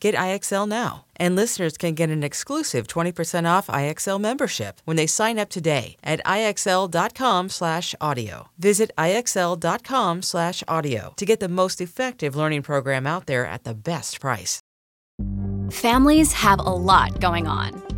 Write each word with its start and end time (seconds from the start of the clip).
Get 0.00 0.14
IXL 0.14 0.66
now. 0.68 1.04
And 1.16 1.36
listeners 1.36 1.76
can 1.76 1.94
get 1.94 2.10
an 2.10 2.22
exclusive 2.22 2.86
20% 2.86 3.46
off 3.46 3.66
IXL 3.66 4.20
membership 4.20 4.80
when 4.84 4.96
they 4.96 5.06
sign 5.06 5.38
up 5.38 5.48
today 5.48 5.96
at 6.02 6.20
IXL.com/audio. 6.24 8.48
Visit 8.58 8.90
IXL.com/audio 8.96 11.12
to 11.16 11.26
get 11.26 11.40
the 11.40 11.48
most 11.48 11.80
effective 11.80 12.36
learning 12.36 12.62
program 12.62 13.06
out 13.06 13.26
there 13.26 13.46
at 13.46 13.64
the 13.64 13.74
best 13.74 14.20
price. 14.20 14.60
Families 15.70 16.32
have 16.32 16.60
a 16.60 16.62
lot 16.62 17.20
going 17.20 17.46
on. 17.46 17.87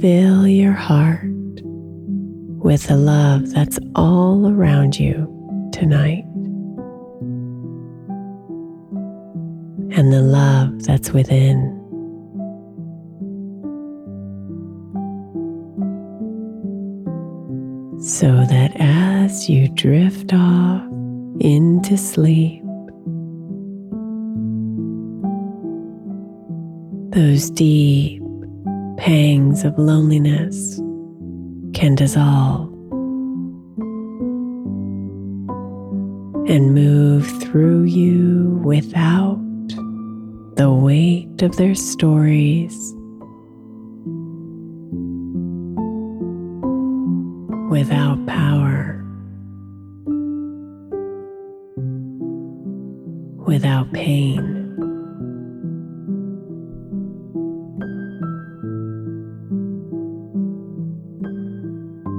Fill 0.00 0.46
your 0.46 0.72
heart 0.72 1.24
with 2.62 2.86
the 2.86 2.96
love 2.96 3.50
that's 3.50 3.80
all 3.96 4.48
around 4.48 5.00
you 5.00 5.26
tonight. 5.72 6.22
And 9.96 10.12
the 10.12 10.22
love 10.22 10.84
that's 10.84 11.10
within. 11.10 11.72
So 18.00 18.26
that 18.44 18.80
as 19.26 19.48
you 19.48 19.66
drift 19.70 20.32
off 20.32 20.82
into 21.40 21.96
sleep, 21.96 22.62
those 27.10 27.50
deep 27.50 28.22
pangs 28.98 29.64
of 29.64 29.76
loneliness 29.78 30.76
can 31.74 31.96
dissolve 31.96 32.72
and 36.48 36.72
move 36.72 37.26
through 37.42 37.82
you 37.82 38.60
without 38.64 39.40
the 40.54 40.70
weight 40.70 41.42
of 41.42 41.56
their 41.56 41.74
stories, 41.74 42.94
without 47.68 48.24
power, 48.28 49.02
without 53.66 53.92
pain. 53.92 54.52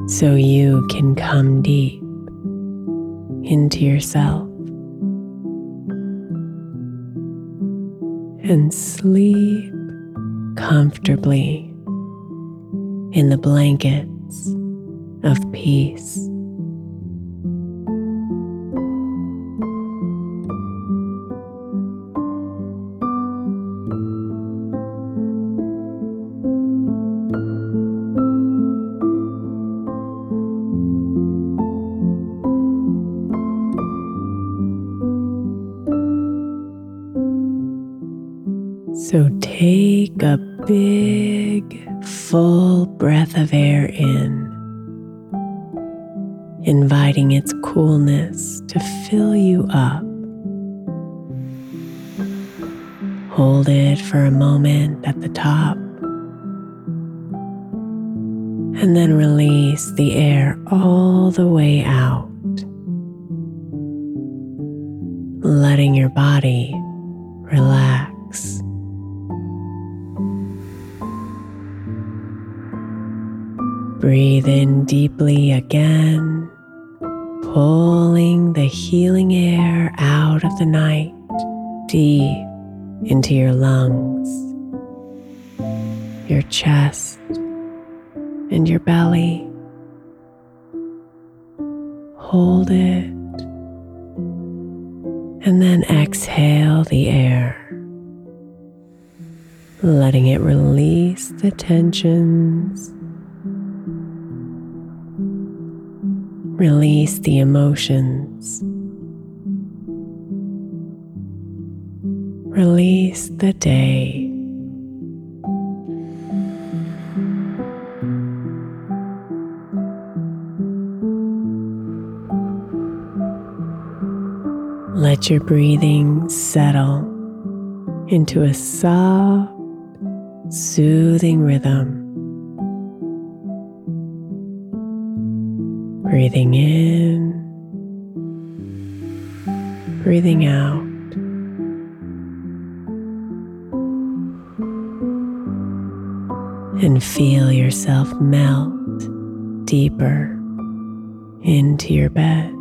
so 0.09 0.35
you 0.35 0.87
can 0.87 1.13
come 1.15 1.61
deep 1.61 2.01
into 3.43 3.79
yourself 3.79 4.47
and 8.49 8.73
sleep 8.73 9.73
comfortably 10.55 11.57
in 13.11 13.29
the 13.29 13.37
blankets 13.37 14.47
of 15.23 15.37
peace. 15.51 16.26
So 39.09 39.29
take 39.39 40.21
a 40.21 40.35
big, 40.67 41.63
full 42.03 42.85
breath 42.85 43.37
of 43.37 43.53
air 43.53 43.85
in, 43.85 44.51
inviting 46.65 47.31
its 47.31 47.53
coolness 47.63 48.61
to 48.67 48.81
fill 49.07 49.33
you 49.33 49.65
up. 49.71 50.03
Hold 53.31 53.69
it 53.69 53.97
for 53.97 54.25
a 54.25 54.31
moment 54.31 55.07
at 55.07 55.21
the 55.21 55.29
top, 55.29 55.77
and 58.75 58.93
then 58.93 59.13
release 59.13 59.89
the 59.93 60.15
air 60.15 60.59
all 60.69 61.31
the 61.31 61.47
way 61.47 61.81
out, 61.85 62.27
letting 65.45 65.95
your 65.95 66.09
body 66.09 66.73
relax. 67.53 67.96
Deeply 74.87 75.51
again, 75.51 76.49
pulling 77.53 78.53
the 78.53 78.65
healing 78.65 79.33
air 79.33 79.93
out 79.97 80.45
of 80.45 80.57
the 80.57 80.65
night 80.65 81.13
deep 81.89 82.47
into 83.03 83.35
your 83.35 83.51
lungs, 83.51 84.29
your 86.29 86.41
chest, 86.43 87.19
and 88.49 88.67
your 88.67 88.79
belly. 88.79 89.45
Hold 92.15 92.71
it 92.71 93.11
and 95.45 95.61
then 95.61 95.83
exhale 95.83 96.85
the 96.85 97.09
air, 97.09 97.55
letting 99.81 100.27
it 100.27 100.39
release 100.39 101.29
the 101.41 101.51
tensions. 101.51 102.93
Release 106.57 107.19
the 107.19 107.37
emotions. 107.37 108.63
Release 112.49 113.29
the 113.29 113.53
day. 113.53 114.23
Let 124.95 125.29
your 125.29 125.41
breathing 125.41 126.27
settle 126.27 127.05
into 128.07 128.41
a 128.41 128.55
soft, 128.55 129.53
soothing 130.49 131.41
rhythm. 131.41 132.06
Breathing 136.09 136.53
in, 136.53 137.31
breathing 140.03 140.45
out. 140.45 140.81
And 146.81 147.03
feel 147.03 147.51
yourself 147.51 148.13
melt 148.21 148.73
deeper 149.65 150.31
into 151.43 151.93
your 151.93 152.09
bed. 152.09 152.56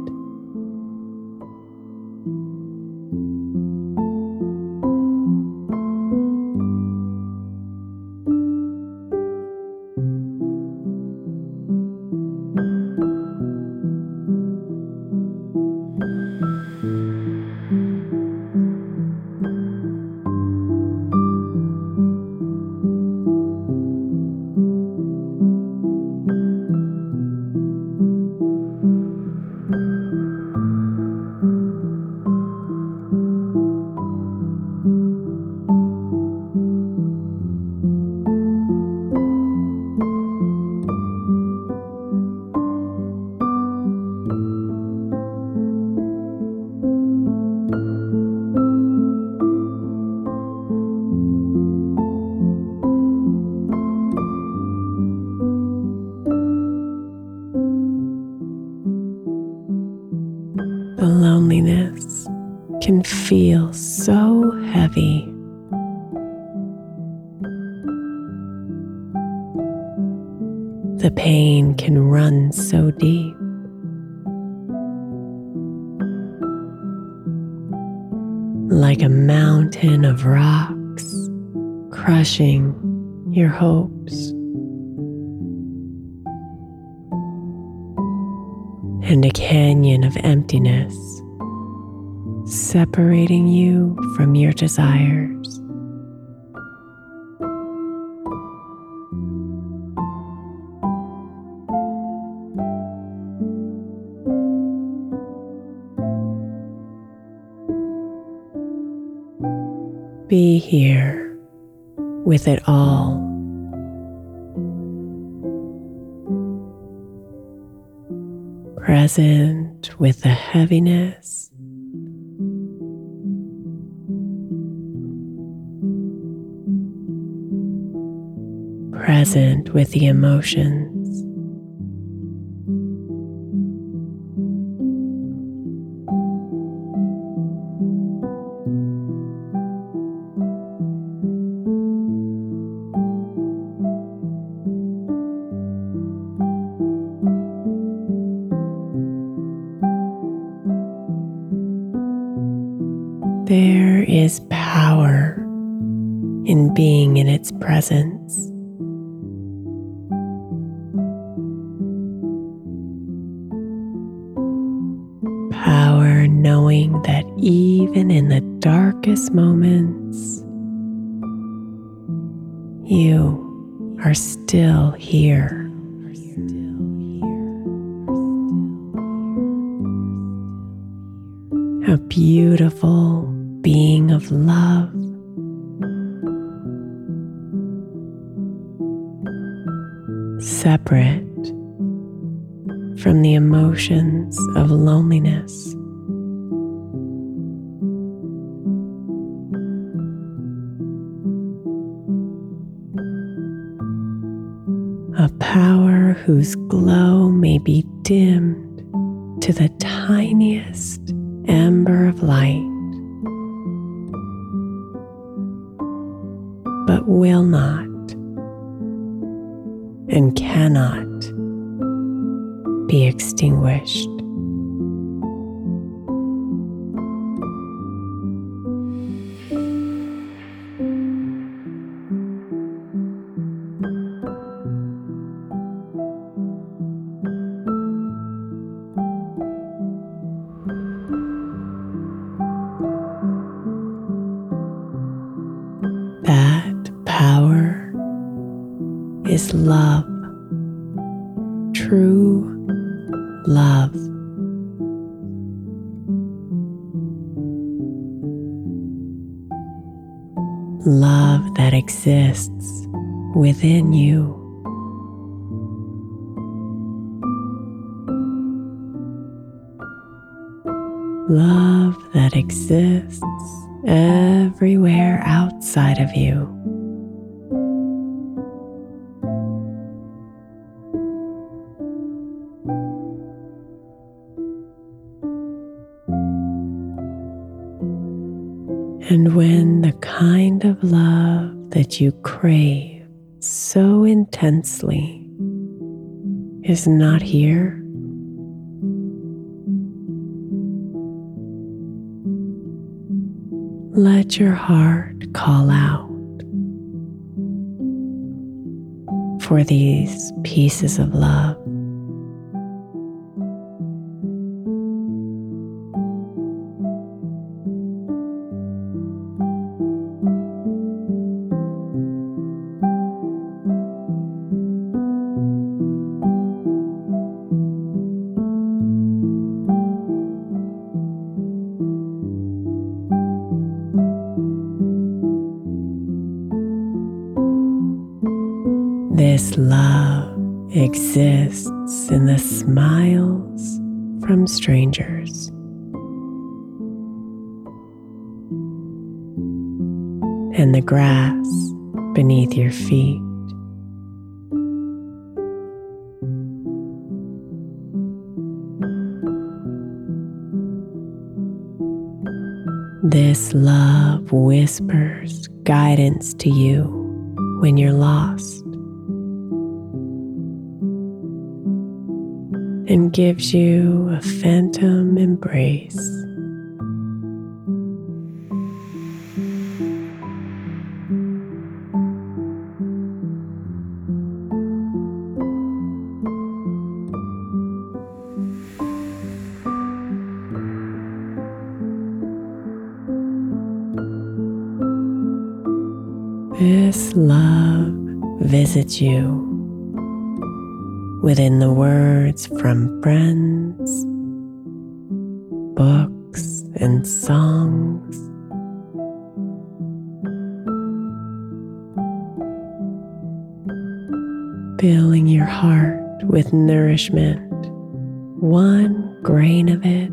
And 89.09 89.25
a 89.25 89.31
canyon 89.31 90.03
of 90.03 90.17
emptiness 90.25 91.23
separating 92.45 93.47
you 93.47 93.97
from 94.17 94.35
your 94.35 94.53
desires. 94.53 95.61
Be 110.29 110.59
here 110.59 111.39
with 112.25 112.49
it 112.49 112.61
all. 112.67 113.26
Present 119.07 120.01
with 120.01 120.23
the 120.23 120.31
heaviness. 120.31 121.53
Present 128.91 129.73
with 129.73 129.93
the 129.93 130.07
emotions. 130.07 130.96
Is 154.27 154.41
power 154.51 155.37
in 156.47 156.75
being 156.75 157.17
in 157.17 157.29
its 157.29 157.53
presence. 157.61 158.51
Power 165.55 166.27
knowing 166.27 167.01
that 167.03 167.25
even 167.39 168.11
in 168.11 168.29
the 168.29 168.41
darkest 168.59 169.33
moments, 169.33 170.43
you 172.85 173.97
are 174.05 174.15
still 174.15 174.91
here. 174.91 175.56
Separate 190.39 191.23
from 193.01 193.23
the 193.23 193.35
emotions 193.35 194.39
of 194.55 194.71
loneliness. 194.71 195.75
A 205.19 205.31
power 205.39 206.13
whose 206.13 206.55
glow 206.55 207.31
may 207.31 207.57
be 207.57 207.87
dimmed 208.03 208.79
to 209.43 209.55
the 209.55 209.71
tiniest 209.79 211.15
ember 211.49 212.09
of 212.09 212.23
light, 212.23 212.66
is 249.37 249.53
love, 249.53 250.07
true 251.75 252.41
love. 253.47 253.95
Love 260.87 261.55
that 261.57 261.75
exists 261.75 262.87
within 263.35 263.93
you. 263.93 264.33
Love 271.29 271.95
that 272.15 272.35
exists 272.35 273.21
everywhere 273.87 275.21
outside 275.27 275.99
of 275.99 276.11
you. 276.17 276.57
You 292.01 292.13
crave 292.23 293.07
so 293.41 294.05
intensely 294.05 295.23
is 296.65 296.87
not 296.87 297.23
here, 297.23 297.83
let 303.93 304.39
your 304.39 304.53
heart 304.53 305.33
call 305.33 305.71
out 305.71 306.11
for 309.43 309.63
these 309.65 310.33
pieces 310.43 310.99
of 310.99 311.15
love. 311.15 311.66
From 344.27 344.47
strangers. 344.47 345.49
And 350.59 350.75
the 350.75 350.81
grass 350.81 351.47
beneath 352.15 352.55
your 352.55 352.73
feet. 352.73 353.23
This 363.05 363.55
love 363.55 364.33
whispers 364.33 365.47
guidance 365.63 366.35
to 366.35 366.51
you 366.51 366.85
when 367.61 367.77
you're 367.77 367.93
lost. 367.93 368.66
And 372.89 373.13
gives 373.13 373.53
you 373.53 374.09
a 374.11 374.21
phantom 374.21 375.19
embrace. 375.19 375.97
This 396.59 397.15
love 397.15 397.93
visits 398.41 399.01
you 399.01 399.46
within 401.27 401.59
the 401.59 401.73
words 401.73 402.47
from 402.61 403.03
friends, 403.03 404.05
books, 405.75 406.63
and 406.77 407.05
songs. 407.05 408.15
Filling 414.81 415.27
your 415.27 415.47
heart 415.47 416.23
with 416.27 416.53
nourishment, 416.53 417.43
one 418.41 419.19
grain 419.25 419.69
of 419.69 419.85
it 419.85 420.13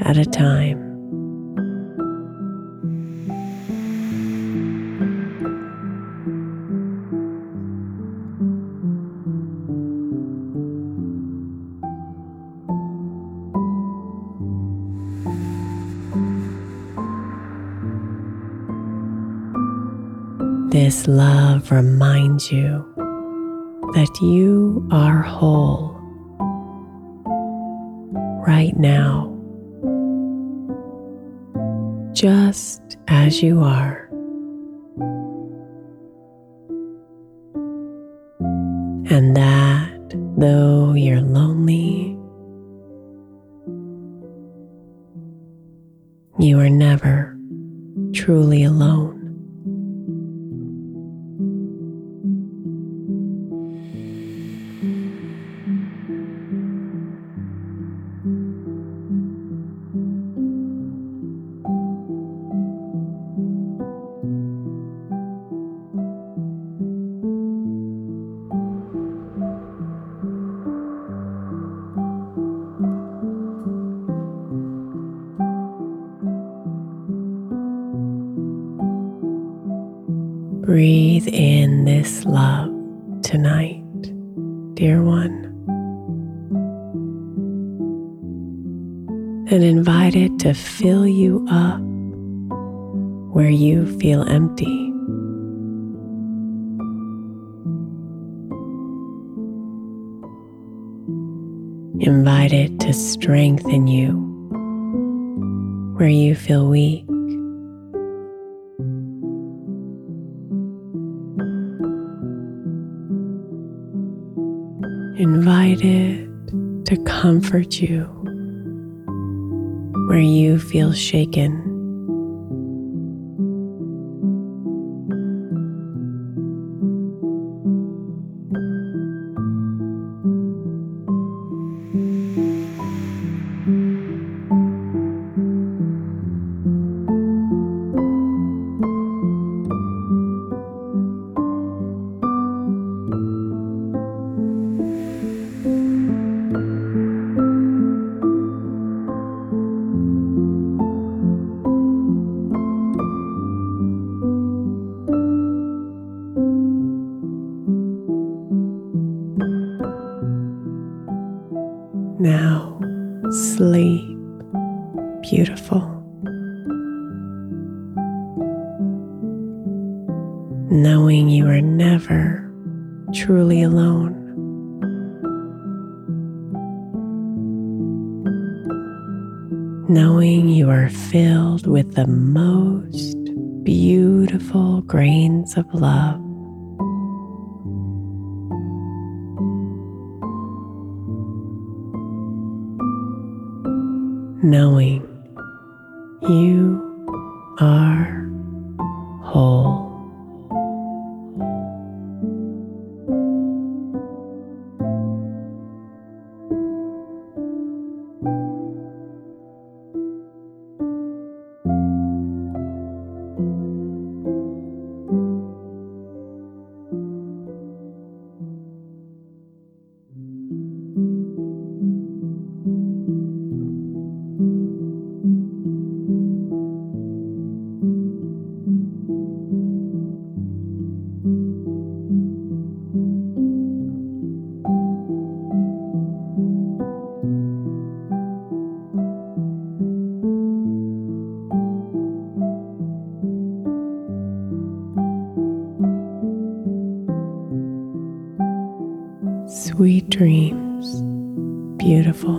at 0.00 0.16
a 0.16 0.24
time. 0.24 0.87
This 20.88 21.06
love 21.06 21.70
reminds 21.70 22.50
you 22.50 22.82
that 23.92 24.08
you 24.22 24.88
are 24.90 25.20
whole 25.20 25.94
right 28.46 28.74
now, 28.74 29.28
just 32.14 32.96
as 33.06 33.42
you 33.42 33.60
are. 33.60 34.07
Breathe 80.68 81.26
in 81.28 81.86
this 81.86 82.26
love 82.26 82.68
tonight, 83.22 83.82
dear 84.74 85.02
one, 85.02 85.46
and 89.50 89.64
invite 89.64 90.14
it 90.14 90.38
to 90.40 90.52
fill 90.52 91.06
you 91.06 91.46
up 91.50 91.80
where 93.34 93.48
you 93.48 93.86
feel 93.98 94.28
empty. 94.28 94.66
Invite 102.06 102.52
it 102.52 102.78
to 102.80 102.92
strengthen 102.92 103.86
you 103.86 104.12
where 105.96 106.10
you 106.10 106.34
feel 106.34 106.68
weak. 106.68 107.06
Comfort 117.18 117.80
you 117.80 118.04
where 120.06 120.20
you 120.20 120.56
feel 120.56 120.92
shaken. 120.92 121.67
With 181.78 181.94
the 181.94 182.08
most 182.08 183.16
beautiful 183.62 184.82
grains 184.82 185.56
of 185.56 185.64
love. 185.72 186.20
knowing 194.40 195.02
you 196.22 196.80
are 197.60 198.30
whole. 199.22 199.77
Dreams, 250.08 251.02
beautiful. 251.78 252.37